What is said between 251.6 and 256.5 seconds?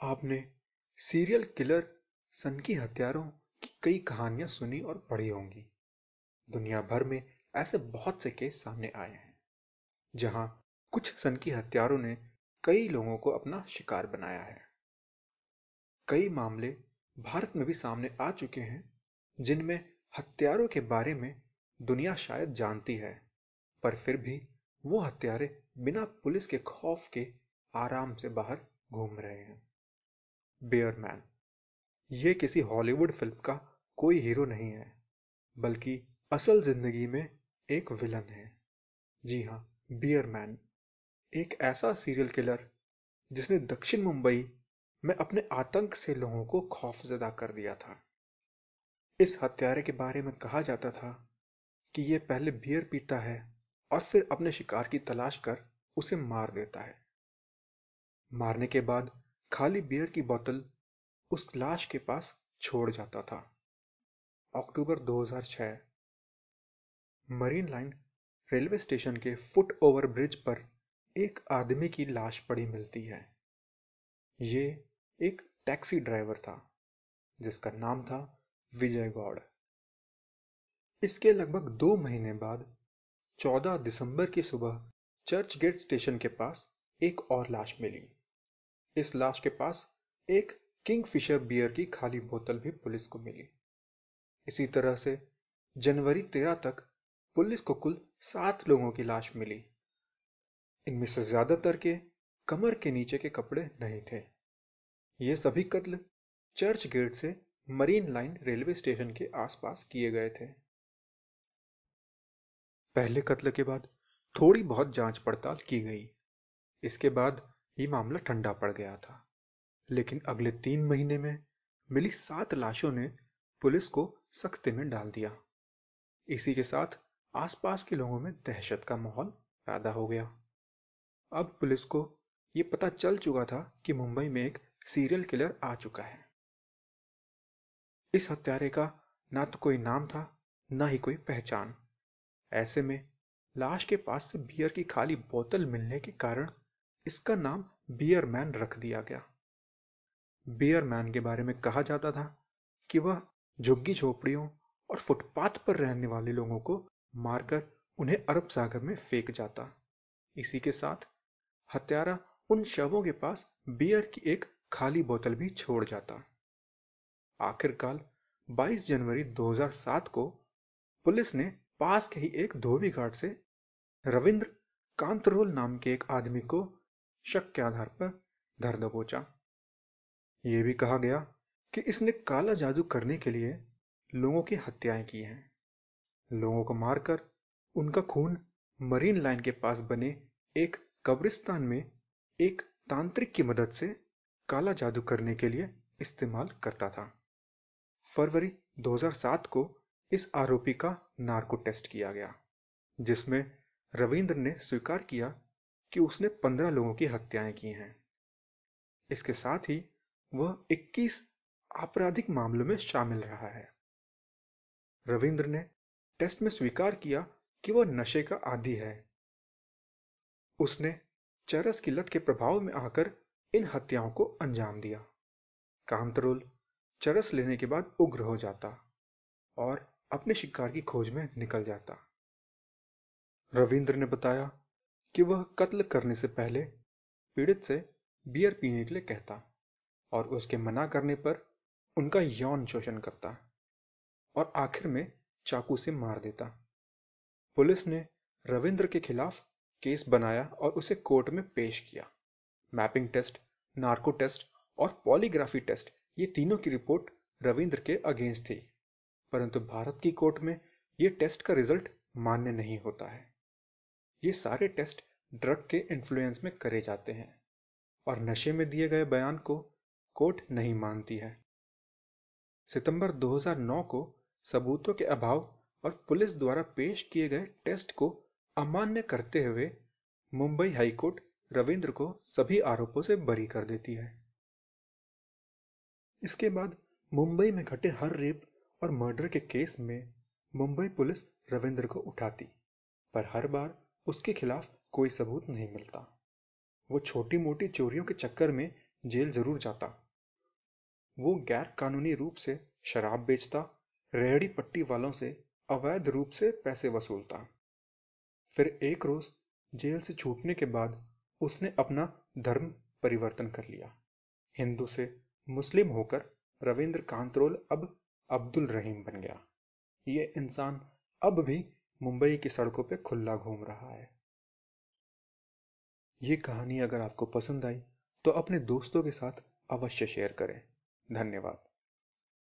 किया। Mapping test, narco test और polygraphy test, ये